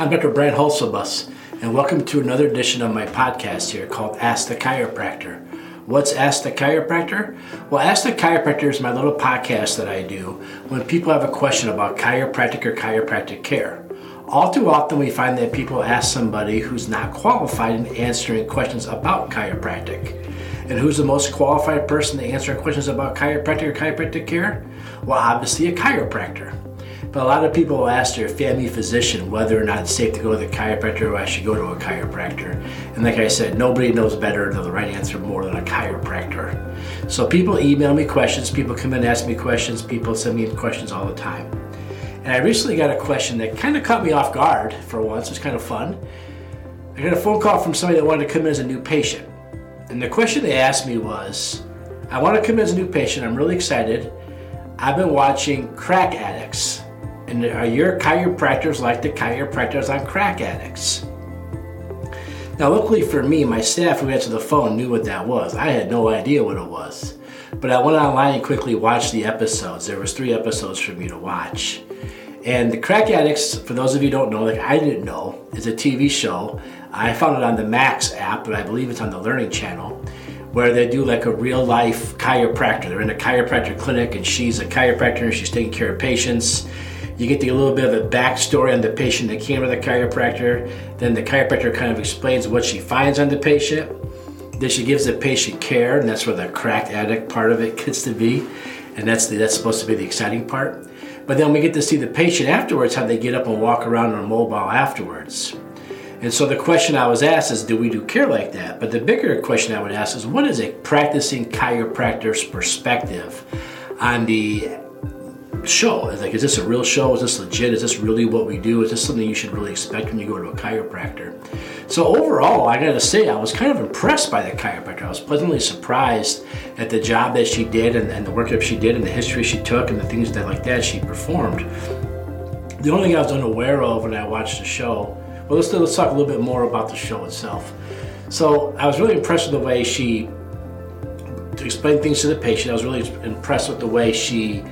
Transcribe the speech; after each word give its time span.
I'm 0.00 0.08
Dr. 0.08 0.30
Brad 0.30 0.54
Hulsebus, 0.54 1.30
and 1.60 1.74
welcome 1.74 2.06
to 2.06 2.22
another 2.22 2.48
edition 2.48 2.80
of 2.80 2.94
my 2.94 3.04
podcast 3.04 3.68
here 3.68 3.86
called 3.86 4.16
Ask 4.16 4.48
the 4.48 4.56
Chiropractor. 4.56 5.46
What's 5.84 6.14
Ask 6.14 6.42
the 6.42 6.50
Chiropractor? 6.50 7.38
Well, 7.68 7.86
Ask 7.86 8.04
the 8.04 8.12
Chiropractor 8.12 8.70
is 8.70 8.80
my 8.80 8.94
little 8.94 9.12
podcast 9.12 9.76
that 9.76 9.88
I 9.88 10.02
do 10.02 10.42
when 10.70 10.86
people 10.86 11.12
have 11.12 11.22
a 11.22 11.30
question 11.30 11.68
about 11.68 11.98
chiropractic 11.98 12.64
or 12.64 12.74
chiropractic 12.74 13.44
care. 13.44 13.84
All 14.26 14.50
too 14.50 14.70
often, 14.70 14.98
we 14.98 15.10
find 15.10 15.36
that 15.36 15.52
people 15.52 15.82
ask 15.82 16.10
somebody 16.10 16.60
who's 16.60 16.88
not 16.88 17.12
qualified 17.12 17.74
in 17.74 17.94
answering 17.96 18.48
questions 18.48 18.86
about 18.86 19.28
chiropractic. 19.28 20.16
And 20.70 20.78
who's 20.78 20.96
the 20.96 21.04
most 21.04 21.30
qualified 21.30 21.86
person 21.86 22.20
to 22.20 22.24
answer 22.24 22.54
questions 22.54 22.88
about 22.88 23.16
chiropractic 23.16 23.64
or 23.64 23.72
chiropractic 23.74 24.26
care? 24.26 24.64
Well, 25.04 25.18
obviously, 25.18 25.66
a 25.66 25.74
chiropractor. 25.74 26.56
But 27.12 27.24
a 27.24 27.26
lot 27.26 27.44
of 27.44 27.52
people 27.52 27.88
ask 27.88 28.14
their 28.14 28.28
family 28.28 28.68
physician 28.68 29.32
whether 29.32 29.60
or 29.60 29.64
not 29.64 29.80
it's 29.80 29.92
safe 29.92 30.14
to 30.14 30.22
go 30.22 30.30
to 30.30 30.38
the 30.38 30.46
chiropractor 30.46 31.10
or 31.10 31.16
I 31.16 31.24
should 31.24 31.44
go 31.44 31.56
to 31.56 31.72
a 31.72 31.76
chiropractor. 31.76 32.54
And 32.94 33.02
like 33.02 33.16
I 33.16 33.26
said, 33.26 33.58
nobody 33.58 33.92
knows 33.92 34.14
better 34.14 34.52
than 34.52 34.62
the 34.62 34.70
right 34.70 34.94
answer 34.94 35.18
more 35.18 35.44
than 35.44 35.56
a 35.56 35.62
chiropractor. 35.62 36.78
So 37.10 37.26
people 37.26 37.58
email 37.58 37.92
me 37.94 38.04
questions, 38.04 38.48
people 38.48 38.76
come 38.76 38.92
in 38.92 39.00
and 39.00 39.08
ask 39.08 39.26
me 39.26 39.34
questions, 39.34 39.82
people 39.82 40.14
send 40.14 40.36
me 40.36 40.48
questions 40.54 40.92
all 40.92 41.04
the 41.04 41.14
time. 41.14 41.50
And 42.22 42.28
I 42.28 42.36
recently 42.36 42.76
got 42.76 42.90
a 42.90 42.96
question 42.96 43.38
that 43.38 43.58
kind 43.58 43.76
of 43.76 43.82
caught 43.82 44.04
me 44.04 44.12
off 44.12 44.32
guard 44.32 44.72
for 44.72 45.02
once. 45.02 45.26
It 45.26 45.30
was 45.30 45.38
kind 45.40 45.56
of 45.56 45.62
fun. 45.62 45.98
I 46.96 47.00
got 47.02 47.12
a 47.12 47.16
phone 47.16 47.40
call 47.40 47.58
from 47.58 47.74
somebody 47.74 47.98
that 47.98 48.06
wanted 48.06 48.28
to 48.28 48.32
come 48.32 48.42
in 48.42 48.48
as 48.48 48.60
a 48.60 48.66
new 48.66 48.80
patient. 48.80 49.28
And 49.88 50.00
the 50.00 50.08
question 50.08 50.44
they 50.44 50.58
asked 50.58 50.86
me 50.86 50.98
was 50.98 51.64
I 52.08 52.22
want 52.22 52.36
to 52.36 52.46
come 52.46 52.60
in 52.60 52.60
as 52.60 52.72
a 52.72 52.76
new 52.76 52.86
patient. 52.86 53.26
I'm 53.26 53.34
really 53.34 53.56
excited. 53.56 54.12
I've 54.78 54.96
been 54.96 55.10
watching 55.10 55.74
crack 55.74 56.14
addicts 56.14 56.82
and 57.30 57.44
are 57.44 57.64
your 57.64 57.98
chiropractors 57.98 58.80
like 58.80 59.00
the 59.00 59.10
chiropractors 59.10 59.88
on 59.88 60.04
crack 60.04 60.40
addicts? 60.40 61.06
Now, 62.58 62.70
luckily 62.70 63.02
for 63.02 63.22
me, 63.22 63.44
my 63.44 63.60
staff 63.60 64.00
who 64.00 64.08
answered 64.10 64.32
the 64.32 64.40
phone 64.40 64.76
knew 64.76 64.90
what 64.90 65.04
that 65.04 65.26
was. 65.26 65.54
I 65.54 65.66
had 65.68 65.90
no 65.90 66.08
idea 66.08 66.44
what 66.44 66.56
it 66.56 66.66
was. 66.66 67.16
But 67.54 67.70
I 67.70 67.80
went 67.80 67.96
online 67.96 68.34
and 68.34 68.44
quickly 68.44 68.74
watched 68.74 69.12
the 69.12 69.24
episodes. 69.24 69.86
There 69.86 69.98
was 69.98 70.12
three 70.12 70.32
episodes 70.32 70.78
for 70.78 70.92
me 70.92 71.08
to 71.08 71.16
watch. 71.16 71.82
And 72.44 72.72
the 72.72 72.78
Crack 72.78 73.10
Addicts, 73.10 73.56
for 73.58 73.74
those 73.74 73.94
of 73.94 74.02
you 74.02 74.10
don't 74.10 74.30
know, 74.30 74.44
like 74.44 74.58
I 74.58 74.78
didn't 74.78 75.04
know, 75.04 75.46
is 75.52 75.66
a 75.66 75.72
TV 75.72 76.10
show. 76.10 76.60
I 76.92 77.12
found 77.12 77.36
it 77.36 77.44
on 77.44 77.56
the 77.56 77.64
Max 77.64 78.12
app, 78.14 78.44
but 78.44 78.54
I 78.54 78.62
believe 78.62 78.90
it's 78.90 79.00
on 79.00 79.10
the 79.10 79.18
Learning 79.18 79.50
Channel, 79.50 79.90
where 80.52 80.72
they 80.72 80.88
do 80.88 81.04
like 81.04 81.26
a 81.26 81.30
real 81.30 81.64
life 81.64 82.18
chiropractor. 82.18 82.88
They're 82.88 83.02
in 83.02 83.10
a 83.10 83.14
chiropractor 83.14 83.78
clinic, 83.78 84.16
and 84.16 84.26
she's 84.26 84.58
a 84.58 84.66
chiropractor 84.66 85.22
and 85.22 85.34
she's 85.34 85.50
taking 85.50 85.72
care 85.72 85.92
of 85.92 85.98
patients. 85.98 86.66
You 87.20 87.26
get 87.26 87.38
the, 87.38 87.50
a 87.50 87.54
little 87.54 87.74
bit 87.74 87.84
of 87.84 87.92
a 87.92 88.08
backstory 88.08 88.72
on 88.72 88.80
the 88.80 88.88
patient 88.88 89.28
that 89.28 89.42
came 89.42 89.60
to 89.60 89.68
the 89.68 89.76
chiropractor. 89.76 90.72
Then 90.96 91.12
the 91.12 91.22
chiropractor 91.22 91.74
kind 91.74 91.92
of 91.92 91.98
explains 91.98 92.48
what 92.48 92.64
she 92.64 92.78
finds 92.78 93.18
on 93.18 93.28
the 93.28 93.36
patient. 93.36 93.92
Then 94.58 94.70
she 94.70 94.84
gives 94.84 95.04
the 95.04 95.12
patient 95.12 95.60
care, 95.60 96.00
and 96.00 96.08
that's 96.08 96.26
where 96.26 96.34
the 96.34 96.48
cracked 96.48 96.88
addict 96.88 97.28
part 97.28 97.52
of 97.52 97.60
it 97.60 97.76
gets 97.76 98.04
to 98.04 98.14
be. 98.14 98.48
And 98.96 99.06
that's 99.06 99.26
the, 99.26 99.36
that's 99.36 99.54
supposed 99.54 99.82
to 99.82 99.86
be 99.86 99.96
the 99.96 100.04
exciting 100.04 100.46
part. 100.46 100.88
But 101.26 101.36
then 101.36 101.52
we 101.52 101.60
get 101.60 101.74
to 101.74 101.82
see 101.82 101.98
the 101.98 102.06
patient 102.06 102.48
afterwards, 102.48 102.94
how 102.94 103.04
they 103.04 103.18
get 103.18 103.34
up 103.34 103.46
and 103.46 103.60
walk 103.60 103.86
around 103.86 104.14
on 104.14 104.26
mobile 104.26 104.54
afterwards. 104.54 105.54
And 106.22 106.32
so 106.32 106.46
the 106.46 106.56
question 106.56 106.96
I 106.96 107.06
was 107.06 107.22
asked 107.22 107.50
is, 107.50 107.64
do 107.64 107.76
we 107.76 107.90
do 107.90 108.02
care 108.06 108.28
like 108.28 108.52
that? 108.52 108.80
But 108.80 108.92
the 108.92 109.00
bigger 109.00 109.42
question 109.42 109.74
I 109.74 109.82
would 109.82 109.92
ask 109.92 110.16
is, 110.16 110.26
what 110.26 110.46
is 110.46 110.58
a 110.58 110.72
practicing 110.72 111.44
chiropractor's 111.44 112.42
perspective 112.44 113.44
on 114.00 114.24
the 114.24 114.80
show. 115.64 116.02
Like, 116.02 116.34
is 116.34 116.42
this 116.42 116.58
a 116.58 116.66
real 116.66 116.82
show? 116.82 117.14
Is 117.14 117.20
this 117.20 117.38
legit? 117.38 117.72
Is 117.72 117.82
this 117.82 117.98
really 117.98 118.24
what 118.24 118.46
we 118.46 118.58
do? 118.58 118.82
Is 118.82 118.90
this 118.90 119.04
something 119.04 119.26
you 119.26 119.34
should 119.34 119.52
really 119.52 119.70
expect 119.70 120.06
when 120.06 120.18
you 120.18 120.26
go 120.26 120.38
to 120.38 120.48
a 120.48 120.56
chiropractor? 120.56 121.34
So 121.90 122.16
overall, 122.16 122.68
I 122.68 122.76
gotta 122.76 123.00
say, 123.00 123.28
I 123.28 123.36
was 123.36 123.52
kind 123.52 123.70
of 123.70 123.78
impressed 123.84 124.30
by 124.30 124.48
the 124.48 124.56
chiropractor. 124.56 125.02
I 125.02 125.08
was 125.08 125.20
pleasantly 125.20 125.60
surprised 125.60 126.44
at 126.78 126.90
the 126.90 127.00
job 127.00 127.34
that 127.34 127.46
she 127.46 127.64
did 127.64 127.96
and, 127.96 128.10
and 128.10 128.26
the 128.26 128.30
work 128.30 128.50
that 128.50 128.62
she 128.62 128.76
did 128.76 128.94
and 128.94 129.04
the 129.04 129.10
history 129.10 129.42
she 129.42 129.62
took 129.62 129.90
and 129.90 129.98
the 130.00 130.06
things 130.06 130.32
that 130.32 130.46
like 130.46 130.62
that 130.64 130.84
she 130.84 131.00
performed. 131.00 131.60
The 132.80 132.90
only 132.90 133.08
thing 133.08 133.16
I 133.16 133.22
was 133.22 133.32
unaware 133.32 133.82
of 133.82 134.04
when 134.04 134.14
I 134.14 134.26
watched 134.26 134.60
the 134.60 134.64
show, 134.64 135.16
well, 135.48 135.58
let's, 135.58 135.72
let's 135.72 135.94
talk 135.94 136.08
a 136.08 136.14
little 136.14 136.26
bit 136.26 136.40
more 136.40 136.62
about 136.62 136.88
the 136.88 136.96
show 136.96 137.24
itself. 137.24 137.72
So 138.30 138.74
I 138.76 138.86
was 138.86 139.00
really 139.00 139.16
impressed 139.16 139.50
with 139.50 139.60
the 139.60 139.66
way 139.66 139.84
she 139.84 140.28
explained 141.58 142.02
things 142.02 142.20
to 142.22 142.28
the 142.28 142.36
patient. 142.36 142.70
I 142.70 142.72
was 142.72 142.84
really 142.84 143.08
impressed 143.24 143.68
with 143.68 143.80
the 143.80 143.86
way 143.86 144.12
she 144.12 144.64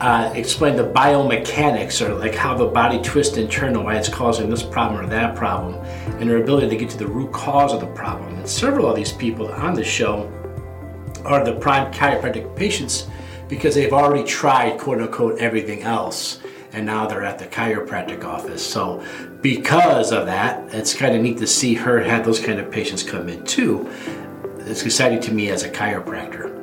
uh, 0.00 0.32
explain 0.34 0.76
the 0.76 0.84
biomechanics 0.84 2.06
or 2.06 2.14
like 2.14 2.34
how 2.34 2.56
the 2.56 2.66
body 2.66 3.00
twists 3.00 3.36
and 3.36 3.50
turns 3.50 3.76
and 3.76 3.84
why 3.84 3.96
it's 3.96 4.08
causing 4.08 4.50
this 4.50 4.62
problem 4.62 5.00
or 5.00 5.06
that 5.06 5.36
problem, 5.36 5.74
and 6.18 6.28
their 6.28 6.42
ability 6.42 6.68
to 6.68 6.76
get 6.76 6.90
to 6.90 6.98
the 6.98 7.06
root 7.06 7.32
cause 7.32 7.72
of 7.72 7.80
the 7.80 7.86
problem. 7.88 8.34
And 8.34 8.48
several 8.48 8.88
of 8.88 8.96
these 8.96 9.12
people 9.12 9.48
on 9.52 9.74
the 9.74 9.84
show 9.84 10.30
are 11.24 11.44
the 11.44 11.54
prime 11.54 11.92
chiropractic 11.92 12.54
patients 12.56 13.06
because 13.48 13.74
they've 13.74 13.92
already 13.92 14.24
tried 14.24 14.78
quote 14.78 15.00
unquote 15.00 15.38
everything 15.38 15.82
else 15.82 16.40
and 16.72 16.84
now 16.84 17.06
they're 17.06 17.22
at 17.22 17.38
the 17.38 17.46
chiropractic 17.46 18.24
office. 18.24 18.66
So, 18.66 19.04
because 19.42 20.10
of 20.10 20.26
that, 20.26 20.74
it's 20.74 20.92
kind 20.92 21.14
of 21.14 21.22
neat 21.22 21.38
to 21.38 21.46
see 21.46 21.74
her 21.74 22.00
have 22.00 22.24
those 22.24 22.40
kind 22.40 22.58
of 22.58 22.70
patients 22.70 23.04
come 23.04 23.28
in 23.28 23.44
too. 23.44 23.88
It's 24.60 24.82
exciting 24.82 25.20
to 25.20 25.32
me 25.32 25.50
as 25.50 25.62
a 25.62 25.70
chiropractor 25.70 26.53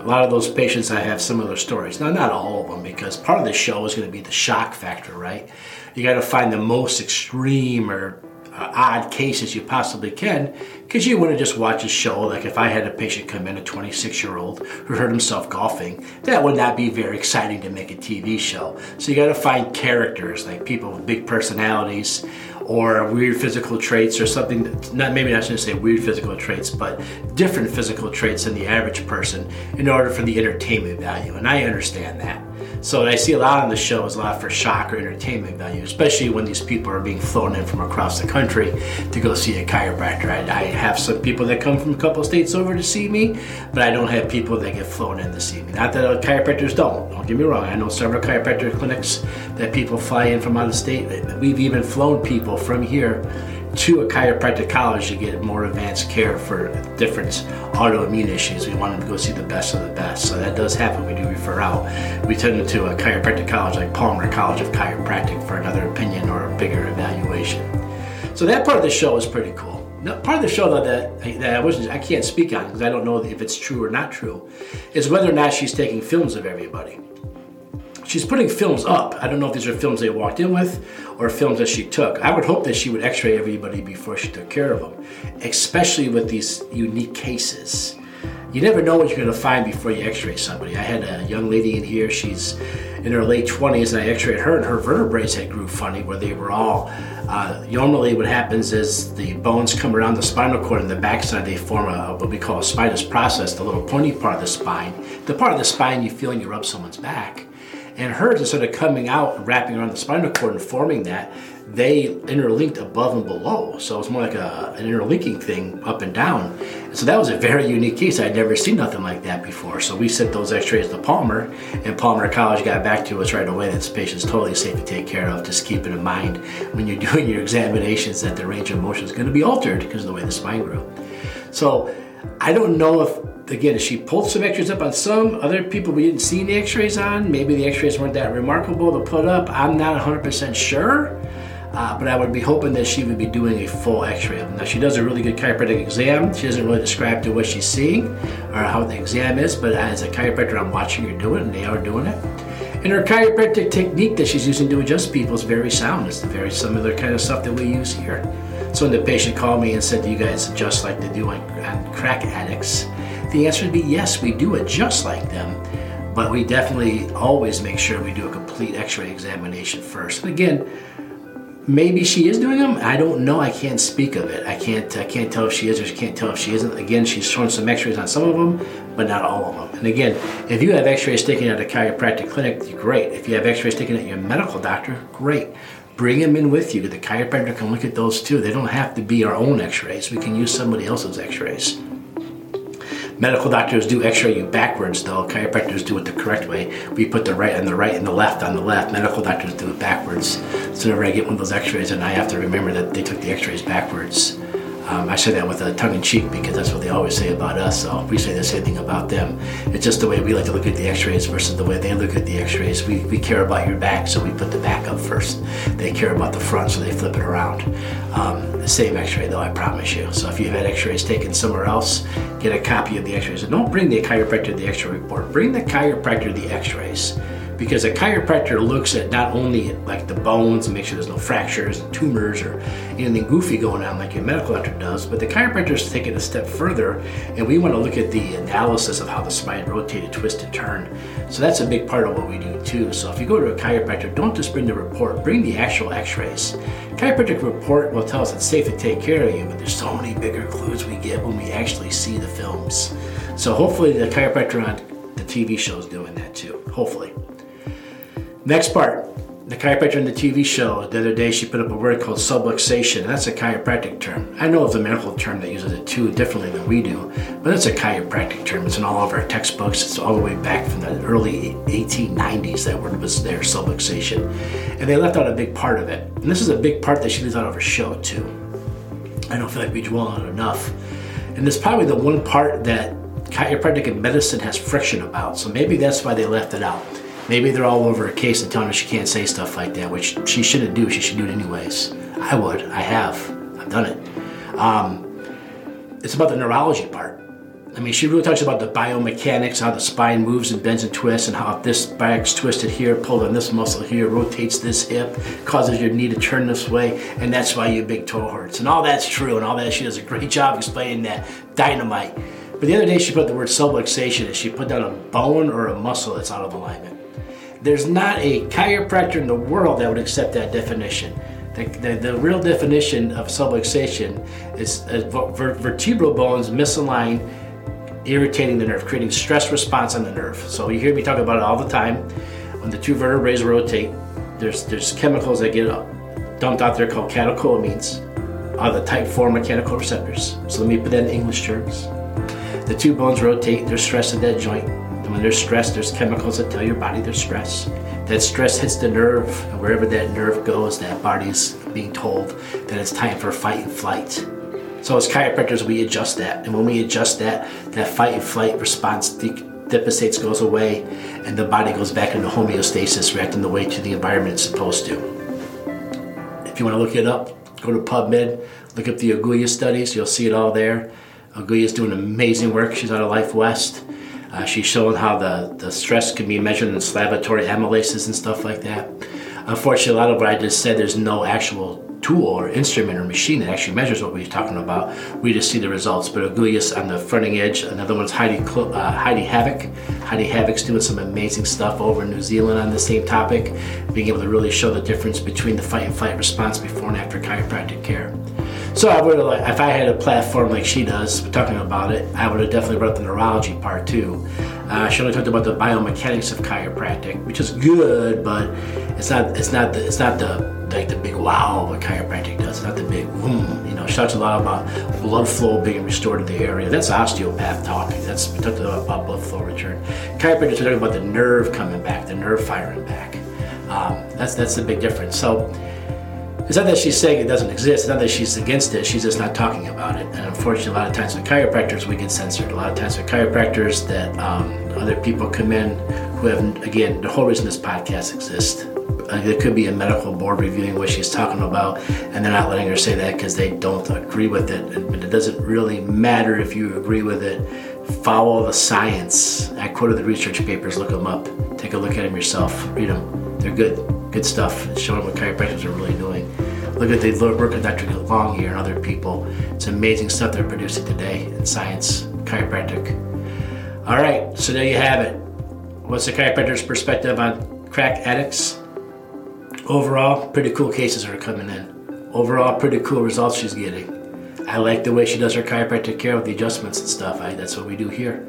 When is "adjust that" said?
355.84-356.46, 356.82-357.48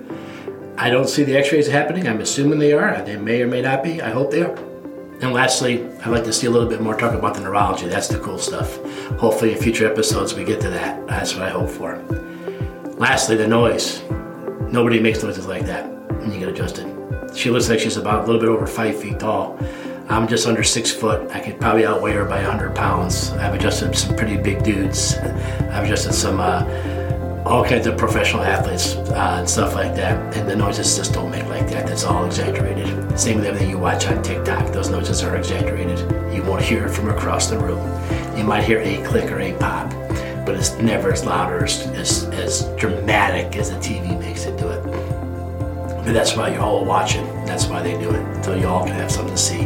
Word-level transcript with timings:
I 0.77 0.89
don't 0.89 1.07
see 1.07 1.23
the 1.23 1.38
x 1.38 1.51
rays 1.51 1.67
happening. 1.67 2.07
I'm 2.07 2.21
assuming 2.21 2.59
they 2.59 2.73
are. 2.73 3.01
They 3.01 3.15
may 3.15 3.41
or 3.41 3.47
may 3.47 3.61
not 3.61 3.83
be. 3.83 4.01
I 4.01 4.09
hope 4.09 4.31
they 4.31 4.41
are. 4.41 4.71
And 5.22 5.34
lastly, 5.34 5.88
I'd 6.00 6.08
like 6.08 6.24
to 6.24 6.34
see 6.34 6.48
a 6.48 6.50
little 6.50 6.68
bit 6.68 6.82
more 6.82 6.98
talk 6.98 7.13
about 7.13 7.36
the 7.36 7.42
neurology. 7.42 7.88
That's 7.88 8.08
the 8.08 8.20
cool 8.20 8.40
stuff. 8.40 8.78
Hopefully, 9.20 9.51
in 9.51 9.60
future 9.60 9.86
episodes, 9.86 10.34
we 10.34 10.44
get 10.44 10.60
to 10.62 10.70
that. 10.72 11.06
That's 11.06 11.36
what 11.36 11.44
I 11.44 11.50
hope 11.50 11.70
for. 11.70 11.98
Lastly, 12.98 13.36
the 13.36 13.48
noise. 13.48 14.01
Nobody 14.72 15.00
makes 15.00 15.22
noises 15.22 15.46
like 15.46 15.66
that 15.68 15.88
when 16.22 16.32
you 16.32 16.40
get 16.40 16.50
adjusted. 16.50 16.88
She 17.36 17.51
looks 17.51 17.70
like 17.70 17.80
she's 17.80 17.98
about 17.98 18.24
a 18.24 18.25
little 18.25 18.42
bit 18.42 18.50
over 18.50 18.66
five 18.66 19.00
feet 19.00 19.20
tall. 19.20 19.60
I'm 20.10 20.28
just 20.28 20.48
under 20.48 20.63
six 20.63 20.92
foot. 20.92 21.30
I 21.32 21.40
could 21.40 21.60
probably 21.62 21.86
outweigh 21.86 22.13
her 22.13 22.25
by 22.25 22.42
100 22.42 22.75
pounds. 22.75 23.30
I've 23.34 23.54
adjusted 23.54 23.96
some 23.96 24.16
pretty 24.16 24.38
big 24.38 24.63
dudes. 24.63 25.18
I've 25.18 25.84
adjusted 25.84 26.13
some 26.13 26.40
uh, 26.40 26.63
all 27.51 27.65
kinds 27.65 27.86
of 27.86 27.98
professional 27.98 28.41
athletes 28.41 28.96
uh, 28.96 29.36
and 29.38 29.50
stuff 29.50 29.75
like 29.75 29.93
that. 29.93 30.38
And 30.38 30.50
the 30.50 30.55
noises 30.55 30.96
just 30.96 31.13
don't 31.13 31.29
make 31.29 31.46
like 31.48 31.67
that. 31.72 31.86
That's 31.86 32.05
all 32.05 32.25
exaggerated. 32.25 33.20
Same 33.20 33.36
with 33.39 33.46
everything 33.46 33.70
you 33.70 33.77
watch 33.77 34.08
on 34.08 34.24
TikTok. 34.24 34.72
Those 34.72 34.89
noises 34.89 35.22
are 35.22 35.36
exaggerated. 35.36 36.00
You 36.34 36.43
won't 36.43 36.62
hear 36.62 36.86
it 36.86 36.91
from 36.91 37.10
across 37.10 37.50
the 37.50 37.60
room. 37.60 37.86
You 38.38 38.46
might 38.46 38.63
hear 38.63 38.79
a 38.79 39.05
click 39.05 39.29
or 39.29 39.41
a 39.41 39.51
pop, 39.58 39.89
but 40.46 40.55
it's 40.55 40.75
never 40.75 41.12
as 41.12 41.25
loud 41.25 41.51
or 41.51 41.65
as, 41.65 41.86
as, 41.88 42.24
as 42.29 42.70
dramatic 42.77 43.58
as 43.58 43.70
the 43.70 43.75
TV 43.79 44.17
makes 44.17 44.46
it 44.46 44.58
do 44.58 44.70
it. 44.70 44.81
But 46.05 46.13
that's 46.13 46.38
why 46.38 46.53
you're 46.53 46.62
all 46.62 46.86
watching. 46.86 47.25
That's 47.46 47.65
why 47.65 47.84
they 47.84 48.00
do 48.00 48.12
it, 48.12 48.46
so 48.46 48.55
you 48.55 48.67
all 48.67 48.86
can 48.86 48.96
have 48.96 49.12
something 49.12 49.36
to 49.36 49.41
see. 49.41 49.63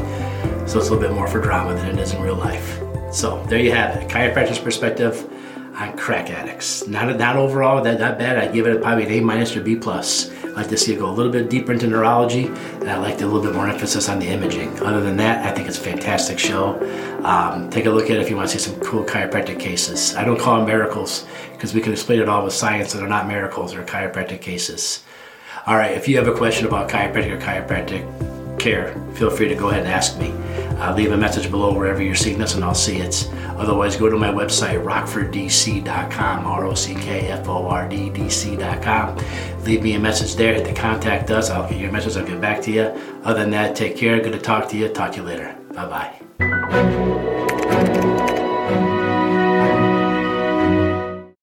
So 0.65 0.79
it's 0.79 0.89
a 0.89 0.93
little 0.93 0.99
bit 0.99 1.11
more 1.11 1.27
for 1.27 1.39
drama 1.39 1.75
than 1.75 1.89
it 1.89 1.99
is 1.99 2.13
in 2.13 2.21
real 2.23 2.35
life. 2.35 2.81
So 3.11 3.45
there 3.45 3.59
you 3.59 3.71
have 3.73 3.95
it. 3.95 4.09
Chiropractor's 4.09 4.57
perspective 4.57 5.29
on 5.77 5.97
crack 5.97 6.29
addicts. 6.29 6.87
Not 6.87 7.17
not 7.17 7.35
overall 7.35 7.81
that 7.83 7.99
not 7.99 8.17
bad. 8.17 8.37
I'd 8.37 8.53
give 8.53 8.65
it 8.65 8.81
probably 8.81 9.05
an 9.05 9.11
A 9.11 9.19
minus 9.21 9.55
or 9.55 9.61
B 9.61 9.75
plus. 9.75 10.31
I 10.43 10.47
like 10.49 10.69
to 10.69 10.77
see 10.77 10.93
it 10.93 10.99
go 10.99 11.09
a 11.09 11.11
little 11.11 11.31
bit 11.31 11.49
deeper 11.49 11.73
into 11.73 11.87
neurology, 11.87 12.45
and 12.45 12.89
I 12.89 12.97
like 12.97 13.19
a 13.21 13.25
little 13.25 13.41
bit 13.41 13.53
more 13.53 13.67
emphasis 13.67 14.07
on 14.07 14.19
the 14.19 14.27
imaging. 14.27 14.79
Other 14.79 15.01
than 15.01 15.17
that, 15.17 15.45
I 15.45 15.51
think 15.53 15.67
it's 15.67 15.77
a 15.77 15.81
fantastic 15.81 16.39
show. 16.39 16.79
Um, 17.25 17.69
take 17.69 17.85
a 17.85 17.91
look 17.91 18.05
at 18.05 18.11
it 18.11 18.21
if 18.21 18.29
you 18.29 18.37
want 18.37 18.49
to 18.49 18.57
see 18.57 18.69
some 18.71 18.79
cool 18.79 19.03
chiropractic 19.03 19.59
cases. 19.59 20.15
I 20.15 20.23
don't 20.23 20.39
call 20.39 20.57
them 20.57 20.65
miracles 20.65 21.27
because 21.51 21.73
we 21.73 21.81
can 21.81 21.91
explain 21.91 22.21
it 22.21 22.29
all 22.29 22.43
with 22.43 22.53
science, 22.53 22.93
and 22.93 23.01
they're 23.01 23.09
not 23.09 23.27
miracles; 23.27 23.73
they're 23.73 23.83
chiropractic 23.83 24.41
cases. 24.41 25.03
All 25.67 25.75
right, 25.75 25.91
if 25.91 26.07
you 26.07 26.17
have 26.17 26.27
a 26.27 26.33
question 26.35 26.67
about 26.67 26.89
chiropractic 26.89 27.31
or 27.31 27.37
chiropractic 27.37 28.24
care, 28.65 28.95
feel 29.13 29.29
free 29.29 29.47
to 29.47 29.53
go 29.53 29.69
ahead 29.69 29.83
and 29.83 29.91
ask 29.91 30.17
me. 30.17 30.31
Uh, 30.79 30.93
leave 30.95 31.11
a 31.11 31.17
message 31.17 31.51
below 31.51 31.71
wherever 31.71 32.01
you're 32.01 32.15
seeing 32.15 32.39
this 32.39 32.55
and 32.55 32.63
I'll 32.63 32.73
see 32.73 32.97
it. 32.97 33.29
Otherwise, 33.57 33.95
go 33.95 34.09
to 34.09 34.17
my 34.17 34.29
website, 34.29 34.83
rockforddc.com, 34.83 36.45
R 36.47 36.65
O 36.65 36.73
C 36.73 36.95
K 36.95 37.27
F 37.27 37.47
O 37.47 37.67
R 37.67 37.87
D 37.87 38.09
D 38.09 38.27
C.com. 38.27 39.17
Leave 39.63 39.83
me 39.83 39.93
a 39.93 39.99
message 39.99 40.35
there, 40.35 40.55
hit 40.55 40.65
the 40.65 40.73
contact 40.73 41.29
us. 41.29 41.51
I'll 41.51 41.69
get 41.69 41.79
your 41.79 41.91
message, 41.91 42.17
I'll 42.17 42.25
get 42.25 42.41
back 42.41 42.61
to 42.63 42.71
you. 42.71 42.83
Other 43.23 43.41
than 43.41 43.51
that, 43.51 43.75
take 43.75 43.95
care. 43.95 44.19
Good 44.19 44.33
to 44.33 44.39
talk 44.39 44.67
to 44.69 44.77
you. 44.77 44.89
Talk 44.89 45.11
to 45.11 45.17
you 45.17 45.23
later. 45.23 45.55
Bye 45.73 46.19
bye. 46.39 47.31